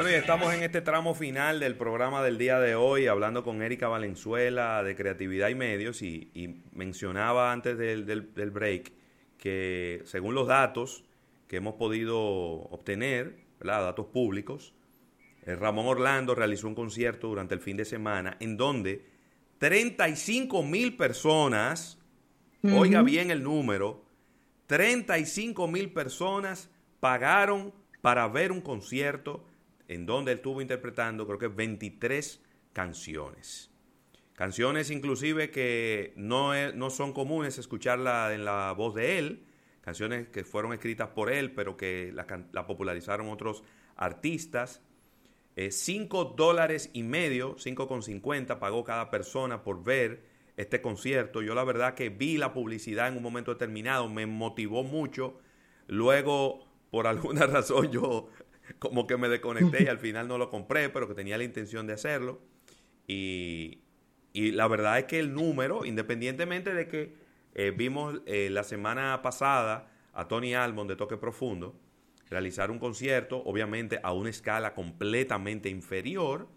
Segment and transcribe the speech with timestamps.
[0.00, 3.60] Bueno, y estamos en este tramo final del programa del día de hoy, hablando con
[3.60, 8.92] Erika Valenzuela de Creatividad y Medios, y, mencionaba antes del, del, break
[9.36, 11.04] que según los datos
[11.48, 14.72] que hemos podido obtener, datos públicos,
[15.42, 19.04] eh, Ramón Orlando realizó un concierto durante el fin de semana en donde
[19.58, 21.98] 35 mil personas,
[22.62, 24.02] oiga bien el número,
[24.66, 29.44] 35 mil personas pagaron para ver un concierto
[29.90, 32.40] en donde estuvo interpretando creo que 23
[32.72, 33.72] canciones.
[34.34, 39.46] Canciones inclusive que no, no son comunes escucharla en la voz de él,
[39.80, 43.64] canciones que fueron escritas por él, pero que la, popularizaron otros
[43.96, 44.80] artistas.
[45.56, 50.22] 5 eh, dólares y medio, 5,50 pagó cada persona por ver
[50.56, 51.42] este concierto.
[51.42, 55.40] Yo la verdad que vi la publicidad en un momento determinado, me motivó mucho.
[55.88, 58.28] Luego, por alguna razón, yo
[58.78, 61.86] como que me desconecté y al final no lo compré, pero que tenía la intención
[61.86, 62.40] de hacerlo.
[63.06, 63.80] Y,
[64.32, 67.14] y la verdad es que el número, independientemente de que
[67.54, 71.76] eh, vimos eh, la semana pasada a Tony Almond de Toque Profundo
[72.30, 76.48] realizar un concierto, obviamente a una escala completamente inferior.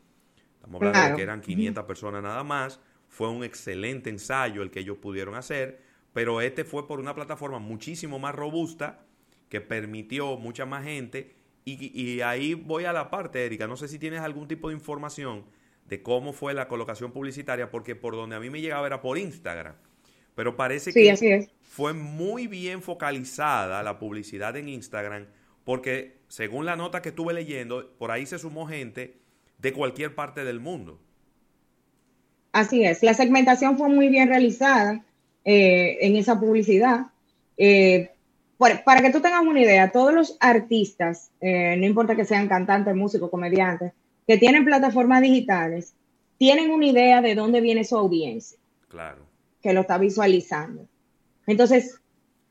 [0.55, 2.79] Estamos hablando de que eran 500 personas nada más.
[3.09, 5.81] Fue un excelente ensayo el que ellos pudieron hacer,
[6.13, 9.05] pero este fue por una plataforma muchísimo más robusta
[9.49, 11.35] que permitió mucha más gente.
[11.65, 13.67] Y, y ahí voy a la parte, Erika.
[13.67, 15.45] No sé si tienes algún tipo de información
[15.87, 19.17] de cómo fue la colocación publicitaria, porque por donde a mí me llegaba era por
[19.17, 19.75] Instagram.
[20.35, 25.27] Pero parece que fue muy bien focalizada la publicidad en Instagram,
[25.63, 29.17] porque según la nota que estuve leyendo, por ahí se sumó gente
[29.59, 30.99] de cualquier parte del mundo.
[32.51, 35.03] Así es, la segmentación fue muy bien realizada
[35.45, 37.07] eh, en esa publicidad.
[37.57, 38.11] Eh,
[38.85, 42.95] para que tú tengas una idea, todos los artistas, eh, no importa que sean cantantes,
[42.95, 43.93] músicos, comediantes,
[44.27, 45.93] que tienen plataformas digitales,
[46.37, 48.57] tienen una idea de dónde viene su audiencia.
[48.87, 50.85] Claro que lo está visualizando.
[51.47, 51.99] Entonces,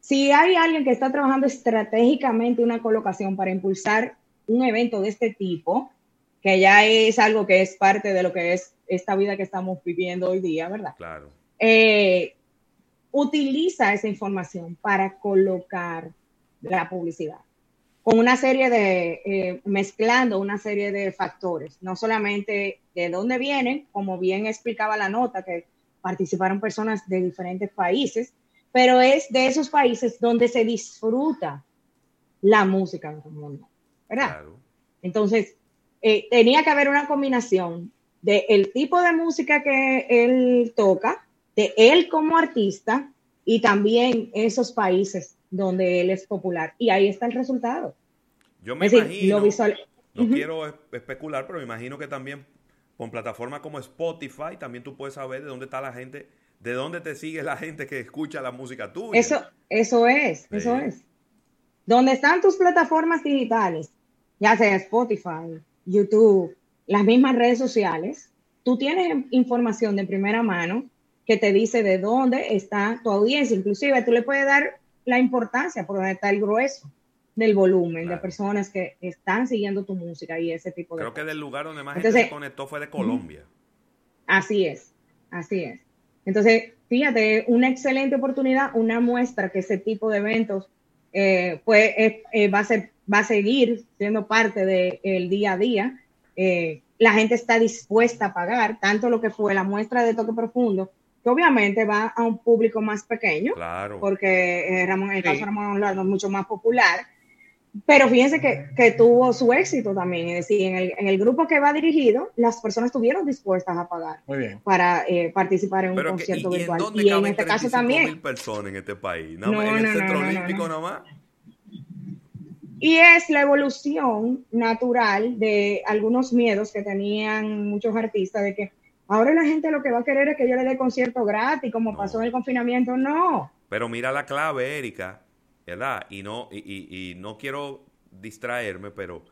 [0.00, 4.16] si hay alguien que está trabajando estratégicamente una colocación para impulsar
[4.48, 5.92] un evento de este tipo,
[6.40, 9.78] que ya es algo que es parte de lo que es esta vida que estamos
[9.84, 10.94] viviendo hoy día, ¿verdad?
[10.96, 11.28] Claro.
[11.58, 12.34] Eh,
[13.12, 16.10] utiliza esa información para colocar
[16.60, 17.38] la publicidad
[18.02, 23.86] con una serie de, eh, mezclando una serie de factores, no solamente de dónde vienen,
[23.92, 25.66] como bien explicaba la nota, que
[26.00, 28.32] participaron personas de diferentes países,
[28.72, 31.62] pero es de esos países donde se disfruta
[32.40, 33.68] la música en el mundo,
[34.08, 34.40] ¿verdad?
[35.00, 35.54] Entonces,
[36.00, 41.21] eh, tenía que haber una combinación de el tipo de música que él toca,
[41.56, 43.10] de él como artista
[43.44, 46.74] y también esos países donde él es popular.
[46.78, 47.94] Y ahí está el resultado.
[48.62, 49.40] Yo me imagino,
[50.14, 52.46] no quiero especular, pero me imagino que también
[52.96, 56.28] con plataformas como Spotify, también tú puedes saber de dónde está la gente,
[56.60, 59.18] de dónde te sigue la gente que escucha la música tuya.
[59.18, 61.02] Eso, eso es, eso es.
[61.84, 63.92] Donde están tus plataformas digitales,
[64.38, 68.30] ya sea Spotify, YouTube, las mismas redes sociales,
[68.62, 70.84] tú tienes información de primera mano
[71.26, 73.56] que te dice de dónde está tu audiencia.
[73.56, 76.90] Inclusive tú le puedes dar la importancia por dónde está el grueso
[77.34, 81.24] del volumen de personas que están siguiendo tu música y ese tipo de Creo que
[81.24, 83.44] del lugar donde más gente se conectó fue de Colombia.
[84.26, 84.92] Así es,
[85.30, 85.80] así es.
[86.24, 90.68] Entonces, fíjate, una excelente oportunidad, una muestra que ese tipo de eventos
[91.12, 91.94] eh, pues,
[92.32, 96.00] eh, va, a ser, va a seguir siendo parte del día a día.
[96.36, 100.32] Eh, la gente está dispuesta a pagar tanto lo que fue la muestra de toque
[100.32, 100.90] profundo,
[101.22, 104.00] que obviamente va a un público más pequeño, claro.
[104.00, 107.06] porque Ramón, el caso de Ramón Orlando es mucho más popular,
[107.86, 112.30] pero fíjense que, tuvo su éxito también, es decir, en el, grupo que va dirigido,
[112.36, 114.20] las personas estuvieron dispuestas a pagar
[114.62, 116.80] para eh, participar en un concierto virtual.
[116.94, 118.04] y en este caso también.
[118.04, 121.00] mil personas en este país, no, en el Centro Olímpico nomás.
[122.78, 128.72] Y es la evolución natural de algunos miedos que tenían muchos artistas de que
[129.12, 131.72] ahora la gente lo que va a querer es que yo le dé concierto gratis,
[131.72, 132.96] como pasó en el confinamiento.
[132.96, 133.50] No.
[133.68, 135.22] Pero mira la clave, Erika
[135.66, 136.06] ¿verdad?
[136.10, 139.24] Y no, y, no quiero distraerme, pero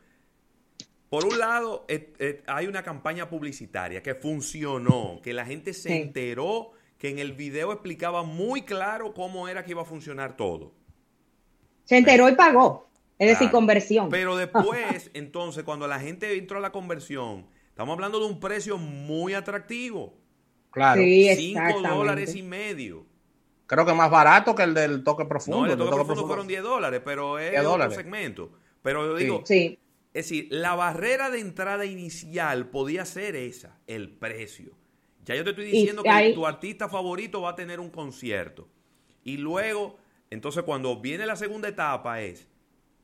[1.09, 1.87] por un lado
[2.47, 7.73] hay una campaña publicitaria que funcionó, que la gente se enteró que en el video
[7.73, 10.73] explicaba muy claro cómo era que iba a funcionar todo.
[11.85, 12.89] Se enteró y pagó,
[13.19, 14.09] es decir, conversión.
[14.11, 17.47] Pero después, entonces, cuando la gente entró a la conversión,
[17.81, 20.13] estamos hablando de un precio muy atractivo.
[20.71, 21.01] Claro.
[21.01, 23.07] Sí, dólares y medio.
[23.65, 25.61] Creo que más barato que el del toque profundo.
[25.65, 28.53] No, el, toque, profundo, fueron 10 dólares, pero es otro segmento.
[28.83, 29.79] Pero yo digo, Es
[30.13, 34.73] decir, la barrera de entrada inicial podía ser esa, el precio.
[35.25, 38.69] Ya yo te estoy diciendo que tu artista favorito va a tener un concierto.
[39.25, 39.97] Y luego,
[40.29, 42.47] entonces cuando viene la segunda etapa es,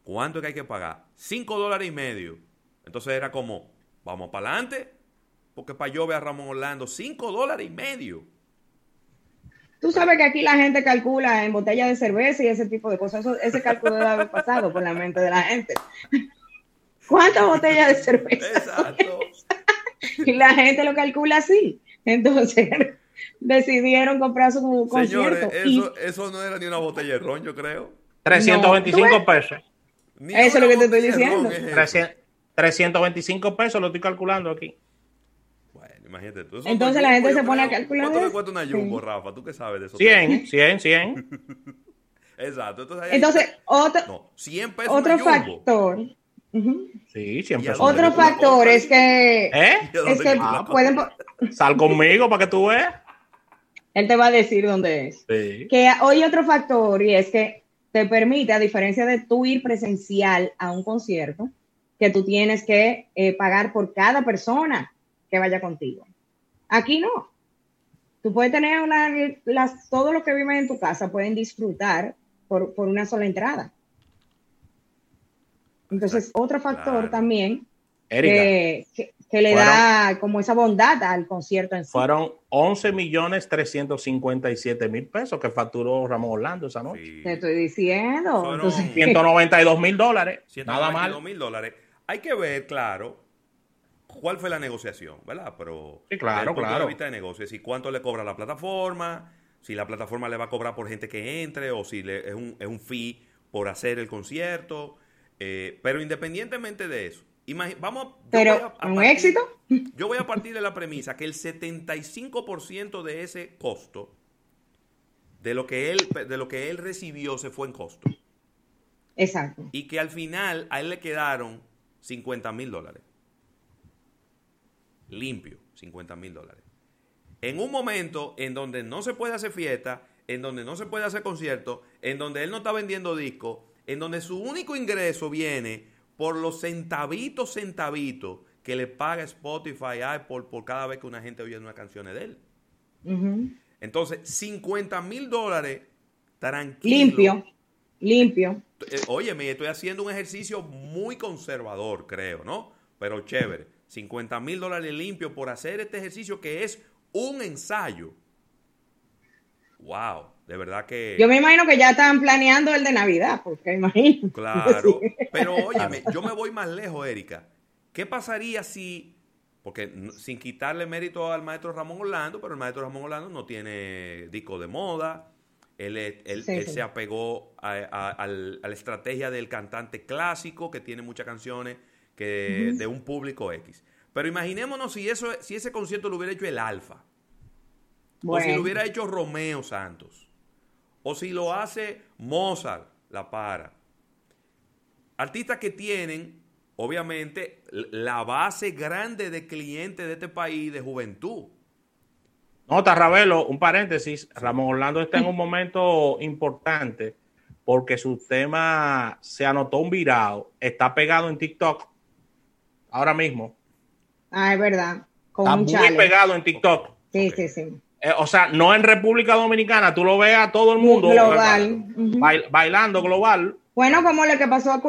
[0.05, 1.07] ¿cuánto es que hay que pagar?
[1.15, 2.39] Cinco dólares y medio.
[2.85, 3.75] Entonces era como,
[4.07, 4.89] vamos para adelante,
[5.55, 8.25] porque para yo ver a Ramón Orlando, cinco dólares y medio.
[9.81, 12.99] Tú sabes que aquí la gente calcula en botellas de cerveza y ese tipo de
[12.99, 13.27] cosas.
[13.43, 15.75] ese cálculo debe haber pasado por la mente de la gente.
[17.09, 18.47] ¿Cuántas botellas de cerveza?
[18.47, 19.21] Exacto.
[20.25, 21.81] y la gente lo calcula así.
[22.05, 22.69] Entonces
[23.41, 25.51] decidieron comprar su concierto.
[25.51, 27.93] Señores, eso, no era ni una botella de ron, yo creo.
[28.23, 29.59] 325 pesos.
[30.29, 31.51] eso es lo que te estoy diciendo.
[32.57, 34.75] 325 pesos lo estoy calculando aquí.
[35.75, 36.63] Bueno, imagínate tú.
[36.65, 38.07] Entonces la gente se pone a calcular.
[38.07, 39.35] ¿Cuánto le cuesta una Jumbo, Rafa?
[39.35, 39.99] ¿Tú qué sabes de eso?
[39.99, 41.29] 100, 100, 100.
[42.39, 42.83] Exacto.
[42.83, 45.99] Entonces, Entonces otro, no, 100 pesos otro factor.
[47.13, 47.79] Sí, 100 pesos.
[47.79, 49.91] Otro factor es que, ¿Eh?
[50.09, 50.97] es que ah, pueden...
[51.51, 52.95] Sal conmigo para que tú veas.
[53.95, 55.27] Él te va a decir dónde es.
[55.29, 55.69] Sí.
[55.69, 60.53] Que hoy otro factor y es que te permite, a diferencia de tú ir presencial
[60.59, 61.51] a un concierto,
[61.99, 64.93] que tú tienes que eh, pagar por cada persona
[65.31, 66.07] que vaya contigo.
[66.69, 67.31] Aquí no.
[68.23, 69.09] Tú puedes tener una,
[69.45, 72.17] las, todos los que viven en tu casa pueden disfrutar
[72.49, 73.73] por, una sola entrada.
[75.91, 77.67] Entonces, otro factor también
[78.09, 78.87] que,
[79.31, 81.93] que, le da como esa bondad al concierto en sí.
[81.93, 87.23] Fueron 11 millones 357 mil pesos que facturó Ramón Orlando esa noche.
[87.23, 88.45] Te estoy diciendo.
[88.45, 90.41] Fueron 192 mil dólares.
[90.65, 91.23] Nada mal.
[91.23, 91.75] mil dólares.
[92.07, 93.25] Hay que ver, claro,
[94.07, 95.55] cuál fue la negociación, ¿verdad?
[95.59, 96.81] Pero sí, claro, claro.
[96.81, 100.45] de vista de negocio, si cuánto le cobra la plataforma, si la plataforma le va
[100.45, 103.69] a cobrar por gente que entre o si le, es, un, es un fee por
[103.69, 104.97] hacer el concierto.
[105.39, 107.25] Eh, pero independientemente de eso,
[107.81, 109.41] vamos pero un éxito.
[109.97, 114.15] Yo voy a partir de la premisa que el 75% de ese costo
[115.43, 118.09] de lo que él de lo que él recibió se fue en costo.
[119.17, 119.69] Exacto.
[119.73, 121.63] Y que al final a él le quedaron
[122.07, 123.03] 50 mil dólares.
[125.09, 126.63] Limpio, 50 mil dólares.
[127.43, 131.05] En un momento en donde no se puede hacer fiesta, en donde no se puede
[131.05, 133.59] hacer concierto, en donde él no está vendiendo discos,
[133.89, 140.45] en donde su único ingreso viene por los centavitos, centavitos que le paga Spotify, Apple
[140.49, 142.39] por cada vez que una gente oye una canción de él.
[143.81, 145.83] Entonces, 50 mil dólares
[146.39, 146.97] tranquilo.
[146.97, 147.45] Limpio,
[147.99, 148.63] limpio.
[148.91, 152.73] Eh, oye, me estoy haciendo un ejercicio muy conservador, creo, ¿no?
[152.99, 153.69] Pero chévere.
[153.89, 156.83] 50 mil dólares limpios por hacer este ejercicio que es
[157.13, 158.13] un ensayo.
[159.79, 161.17] Wow, de verdad que...
[161.19, 164.31] Yo me imagino que ya están planeando el de Navidad, porque imagino.
[164.33, 165.01] Claro,
[165.33, 167.49] pero óyeme, yo me voy más lejos, Erika.
[167.93, 169.17] ¿Qué pasaría si,
[169.63, 174.29] porque sin quitarle mérito al maestro Ramón Orlando, pero el maestro Ramón Orlando no tiene
[174.29, 175.33] disco de moda,
[175.79, 181.77] él, se apegó a, la estrategia del cantante clásico que tiene muchas canciones
[182.15, 183.85] que, de un público X.
[184.13, 187.05] Pero imaginémonos si, eso, si ese concierto lo hubiera hecho el Alfa.
[188.25, 190.29] O si lo hubiera hecho Romeo Santos.
[191.03, 193.73] O si lo hace Mozart, la para.
[195.19, 196.43] Artistas que tienen,
[196.77, 201.45] obviamente, la base grande de clientes de este país de juventud.
[202.69, 204.29] No, Tarrabelo, un paréntesis.
[204.35, 207.15] Ramón Orlando está en un momento importante
[207.65, 211.87] porque su tema se anotó un virado, está pegado en TikTok
[212.91, 213.57] ahora mismo.
[214.31, 215.07] Ah, es verdad.
[215.37, 216.91] está muy pegado en TikTok.
[217.13, 217.63] Sí, sí, sí.
[218.01, 221.11] Eh, o sea, no en República Dominicana, tú lo ves a todo el mundo.
[221.11, 221.87] Global.
[222.51, 223.57] bailando global.
[223.75, 224.81] Bueno, como lo que pasó a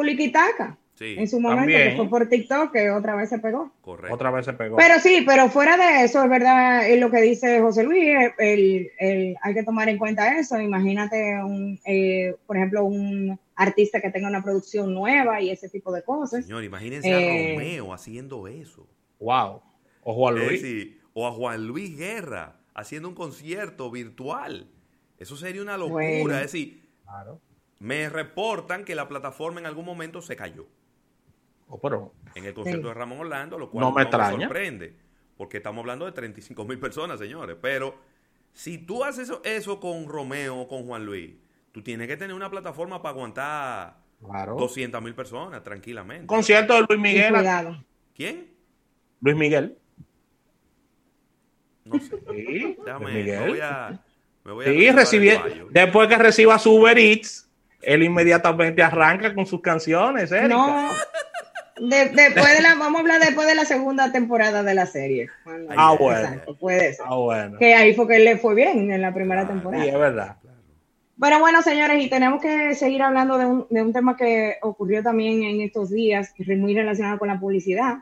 [1.00, 3.72] En su momento, que fue por TikTok, que otra vez se pegó.
[3.80, 4.14] Correcto.
[4.14, 4.76] Otra vez se pegó.
[4.76, 9.36] Pero sí, pero fuera de eso, es verdad es lo que dice José Luis, el,
[9.40, 10.60] hay que tomar en cuenta eso.
[10.60, 15.92] Imagínate, un, eh, por ejemplo, un artista que tenga una producción nueva y ese tipo
[15.92, 16.44] de cosas.
[16.44, 18.86] Señor, imagínense a eh, Romeo haciendo eso.
[19.20, 19.62] Wow.
[20.02, 20.64] O Juan Luis.
[21.12, 24.68] o a Juan Luis Guerra haciendo un concierto virtual.
[25.18, 26.36] Eso sería una locura.
[26.36, 26.88] Es decir,
[27.80, 30.66] me reportan que la plataforma en algún momento se cayó.
[31.68, 34.94] Oh, pero, en el concierto de Ramón Orlando, lo cual no me, sorprende,
[35.36, 37.56] porque estamos hablando de 35 mil personas, señores.
[37.60, 37.94] Pero
[38.52, 41.34] si tú haces eso, con Romeo o con Juan Luis,
[41.72, 46.26] tú tienes que tener una plataforma para aguantar 200 mil personas tranquilamente.
[46.26, 47.34] Concierto de Luis Miguel.
[48.14, 48.50] ¿Quién?
[49.20, 49.76] Luis Miguel.
[51.84, 52.18] No sé.
[52.30, 53.40] Sí, Déjame, Miguel.
[53.40, 54.04] Me voy a,
[54.44, 54.64] me voy
[55.06, 55.30] sí,
[55.70, 57.48] después que reciba su Uber Eats,
[57.82, 60.48] él inmediatamente arranca con sus canciones, Erika.
[60.48, 60.90] No.
[61.80, 65.28] después de la, vamos a hablar después de la segunda temporada de la serie.
[65.76, 66.40] ah, bueno.
[66.58, 67.06] puede ser.
[67.08, 67.58] Ah, bueno.
[67.58, 69.82] Que ahí fue que le fue bien en la primera temporada.
[69.82, 70.36] Sí, es verdad.
[71.20, 75.02] Pero bueno, señores, y tenemos que seguir hablando de un, de un tema que ocurrió
[75.02, 77.98] también en estos días, muy relacionado con la publicidad,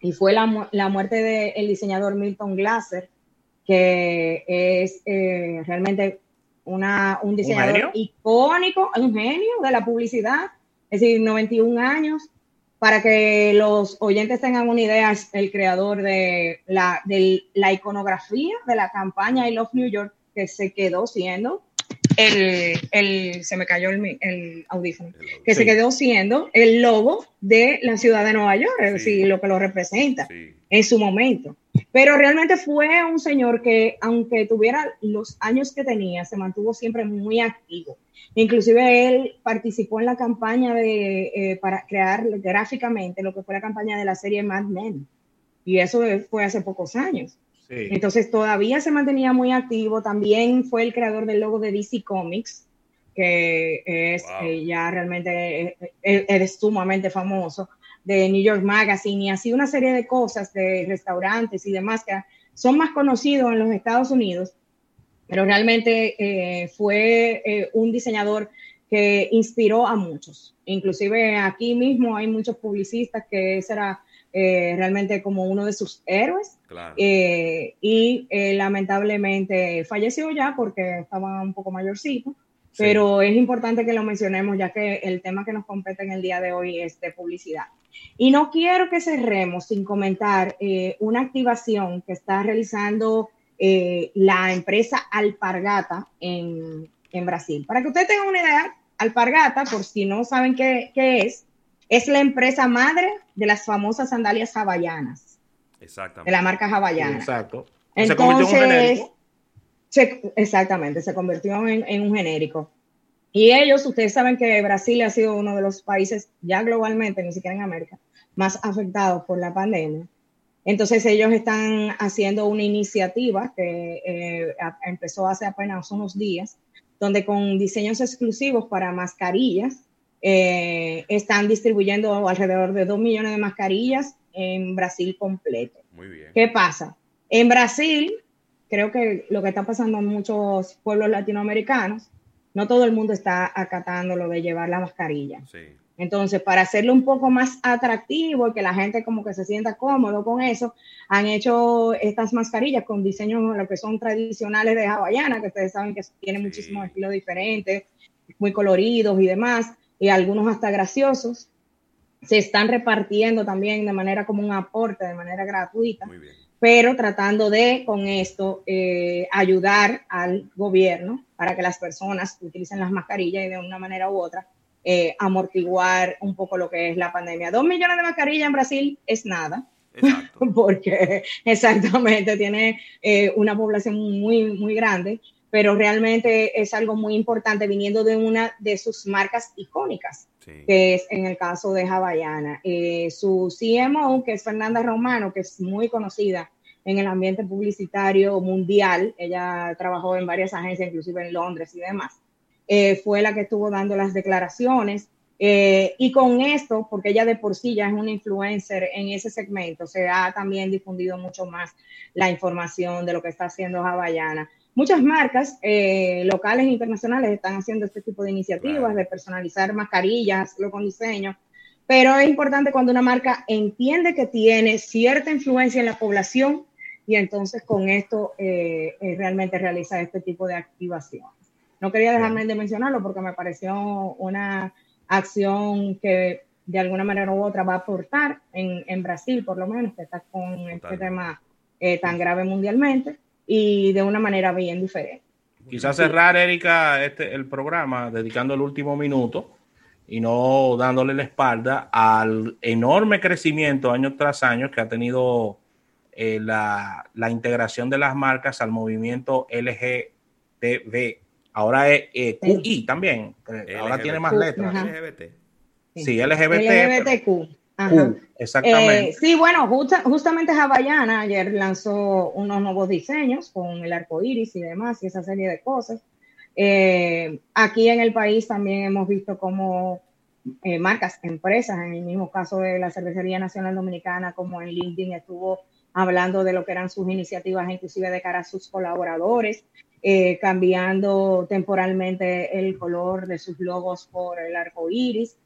[0.00, 3.10] y fue la, la muerte del diseñador Milton Glaser,
[3.66, 6.20] que es eh, realmente
[6.64, 10.46] una, un diseñador icónico, un genio de la publicidad,
[10.88, 12.22] es decir, 91 años.
[12.80, 18.54] Para que los oyentes tengan una idea, es el creador de la, de la iconografía
[18.66, 21.62] de la campaña I Love New York, que se quedó siendo
[22.16, 25.12] el, el, se me cayó el, el audífono,
[25.44, 29.40] que se quedó siendo el logo de la ciudad de Nueva York, es decir, lo
[29.40, 30.26] que lo representa
[30.70, 31.56] en su momento.
[31.92, 37.04] Pero realmente fue un señor que, aunque tuviera los años que tenía, se mantuvo siempre
[37.04, 37.98] muy activo.
[38.34, 43.60] Inclusive él participó en la campaña de, eh, para crear gráficamente lo que fue la
[43.60, 45.06] campaña de la serie Mad Men.
[45.64, 47.36] Y eso fue hace pocos años.
[47.68, 50.02] Entonces todavía se mantenía muy activo.
[50.02, 52.66] También fue el creador del logo de DC Comics,
[53.14, 57.68] que es eh, ya realmente eh, eh, es, sumamente famoso,
[58.04, 62.14] de New York Magazine y así una serie de cosas de restaurantes y demás que
[62.54, 64.52] son más conocidos en los Estados Unidos,
[65.26, 68.50] pero realmente fue un diseñador
[68.90, 70.56] que inspiró a muchos.
[70.64, 74.02] Inclusive aquí mismo hay muchos publicistas que ese era
[74.32, 76.58] eh, realmente como uno de sus héroes.
[76.96, 82.34] Eh, y eh, lamentablemente falleció ya porque estaba un poco mayorcito,
[82.76, 86.22] pero es importante que lo mencionemos ya que el tema que nos compete en el
[86.22, 87.64] día de hoy es de publicidad.
[88.16, 90.56] Y no quiero que cerremos sin comentar
[90.98, 97.64] una activación que está realizando la empresa Alpargata en, en, Brasil.
[97.66, 101.46] Para que ustedes tengan una idea, Alpargata, por si no saben qué, qué es,
[101.88, 105.30] es la empresa madre de las famosas sandalias hawaianas.
[105.80, 106.30] Exactamente.
[106.30, 107.16] De la marca hawaiana.
[107.16, 107.66] exacto.
[107.96, 109.16] se convirtió en un genérico.
[110.36, 112.70] exactamente, se convirtió en, un genérico.
[113.32, 117.32] Y ellos, ustedes saben que Brasil ha sido uno de los países ya globalmente, ni
[117.32, 117.98] siquiera en América,
[118.34, 120.06] más afectados por la pandemia.
[120.64, 126.58] Entonces ellos están haciendo una iniciativa que eh, empezó hace apenas unos días,
[126.98, 129.78] donde con diseños exclusivos para mascarillas,
[130.22, 135.78] eh, están distribuyendo alrededor de 2 millones de mascarillas en Brasil completo.
[135.92, 136.28] Muy bien.
[136.34, 136.96] ¿Qué pasa?
[137.30, 138.12] En Brasil,
[138.68, 142.10] creo que lo que está pasando en muchos pueblos latinoamericanos,
[142.54, 145.40] no todo el mundo está acatando lo de llevar la mascarilla.
[145.96, 149.74] Entonces, para hacerlo un poco más atractivo y que la gente como que se sienta
[149.74, 150.74] cómodo con eso,
[151.08, 155.94] han hecho estas mascarillas con diseños lo que son tradicionales de hawaiana, que ustedes saben
[155.94, 157.84] que tienen muchísimos estilos diferentes,
[158.38, 161.48] muy coloridos y demás y algunos hasta graciosos.
[162.22, 166.06] Se están repartiendo también de manera como un aporte, de manera gratuita,
[166.60, 172.92] pero tratando de con esto eh, ayudar al gobierno para que las personas utilicen las
[172.92, 174.46] mascarillas y de una manera u otra
[174.84, 177.50] eh, amortiguar un poco lo que es la pandemia.
[177.50, 179.66] Dos millones de mascarillas en Brasil es nada.
[180.54, 187.66] porque exactamente tiene eh, una población muy, muy grande pero realmente es algo muy importante
[187.66, 192.60] viniendo de una de sus marcas icónicas, que es en el caso de Havaiana.
[192.62, 196.50] Eh, su CMO, que es Fernanda Romano, que es muy conocida
[196.84, 202.20] en el ambiente publicitario mundial, ella trabajó en varias agencias, inclusive en Londres y demás,
[202.66, 205.08] eh, fue la que estuvo dando las declaraciones.
[205.42, 209.30] Eh, y con esto, porque ella de por sí ya es una influencer en ese
[209.30, 211.70] segmento, se ha también difundido mucho más
[212.12, 217.56] la información de lo que está haciendo Havaiana Muchas marcas eh, locales e internacionales están
[217.56, 221.36] haciendo este tipo de iniciativas de personalizar mascarillas, lo con diseño,
[221.86, 226.66] pero es importante cuando una marca entiende que tiene cierta influencia en la población
[227.04, 231.26] y entonces con esto eh, eh, realmente realiza este tipo de activación.
[231.80, 233.74] No quería dejarme de mencionarlo porque me pareció
[234.18, 234.72] una
[235.08, 239.66] acción que de alguna manera u otra va a aportar en, en Brasil, por lo
[239.66, 241.42] menos, que está con este tema
[242.02, 243.18] tan grave mundialmente
[243.52, 245.24] y de una manera bien diferente.
[245.68, 249.50] Quizás cerrar, Erika, este, el programa dedicando el último minuto
[250.06, 255.58] y no dándole la espalda al enorme crecimiento año tras año que ha tenido
[256.12, 261.18] eh, la, integración de las marcas al movimiento LGTB.
[261.52, 263.34] Ahora es eh, QI también,
[263.80, 264.72] ahora tiene más letras.
[264.72, 265.22] LGBT.
[265.96, 266.70] Sí, LGBT.
[266.86, 267.59] LGBTQ
[268.36, 269.10] exactamente.
[269.10, 269.68] Eh, sí, bueno,
[270.04, 275.22] justamente Havaiana ayer lanzó unos nuevos diseños con el arco iris y demás y esa
[275.22, 276.00] serie de cosas.
[276.56, 280.02] Eh, aquí en el país también hemos visto cómo
[280.62, 285.12] eh, marcas, empresas, en el mismo caso de la Cervecería Nacional Dominicana, como en LinkedIn
[285.12, 285.60] estuvo
[285.92, 289.64] hablando de lo que eran sus iniciativas, inclusive de cara a sus colaboradores,
[290.02, 295.36] eh, cambiando temporalmente el color de sus logos por el arco iris.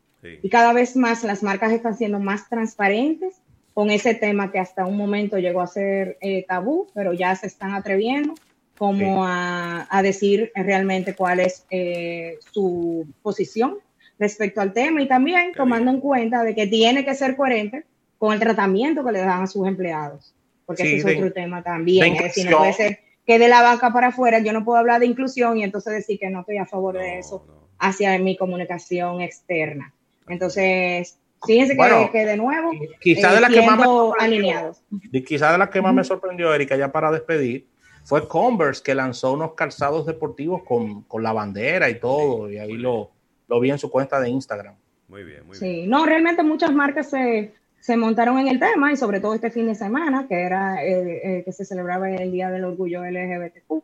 [0.42, 3.40] Y cada vez más las marcas están siendo más transparentes.
[3.72, 7.48] Con ese tema que hasta un momento llegó a ser eh, tabú, pero ya se
[7.48, 8.34] están atreviendo
[8.78, 13.78] como a, a, decir realmente cuál es eh, su posición
[14.18, 15.02] respecto al tema.
[15.02, 17.84] Y también tomando en cuenta de que tiene que ser coherente
[18.18, 20.34] con el tratamiento que le dan a sus empleados,
[20.66, 23.92] porque ese es otro tema también, es decir, no puede ser que de la banca
[23.92, 26.66] para afuera yo no puedo hablar de inclusión y entonces decir que no estoy a
[26.66, 27.44] favor de eso
[27.78, 29.92] hacia mi comunicación externa.
[30.28, 31.76] Entonces, fíjense
[32.12, 33.86] que, de nuevo, quizá de la que más
[34.18, 34.82] alineados.
[35.26, 37.66] Quizá de las que más me sorprendió, Erika, ya para despedir,
[38.04, 42.74] fue Converse que lanzó unos calzados deportivos con, con la bandera y todo, y ahí
[42.74, 43.10] lo,
[43.48, 44.74] lo vi en su cuenta de Instagram.
[45.08, 45.82] Muy bien, muy bien.
[45.82, 49.50] Sí, no, realmente muchas marcas se, se montaron en el tema y sobre todo este
[49.50, 53.82] fin de semana, que era eh, eh, que se celebraba el Día del Orgullo LGBTQ.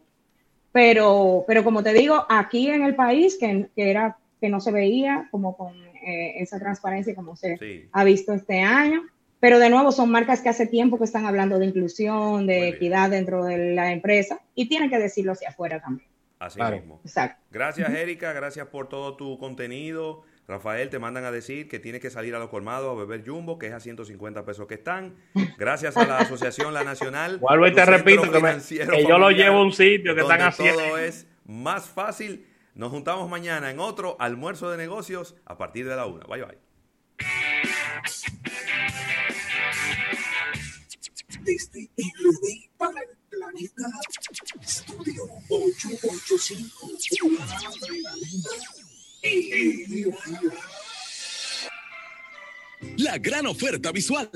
[0.72, 4.72] Pero, pero como te digo, aquí en el país, que, que era que no se
[4.72, 9.02] veía como con eh, esa transparencia como se ha visto este año,
[9.40, 13.10] pero de nuevo, son marcas que hace tiempo que están hablando de inclusión, de equidad
[13.10, 16.08] dentro de la empresa y tienen que decirlo hacia afuera también.
[16.38, 17.00] Así mismo.
[17.04, 17.42] Exacto.
[17.50, 18.32] Gracias, Erika.
[18.32, 20.22] Gracias por todo tu contenido.
[20.46, 23.58] Rafael, te mandan a decir que tienes que salir a los colmados a beber jumbo,
[23.58, 25.14] que es a 150 pesos que están.
[25.58, 27.38] Gracias a la Asociación La Nacional.
[27.38, 30.82] Vuelvo y te repito que, yo lo llevo a un sitio que están haciendo.
[30.82, 32.46] Todo es más fácil.
[32.74, 36.24] Nos juntamos mañana en otro almuerzo de negocios a partir de la una.
[36.26, 36.58] Bye bye
[41.42, 43.88] desde LD para el planeta.
[44.60, 47.38] Estudio 885.
[52.98, 54.30] La gran oferta visual.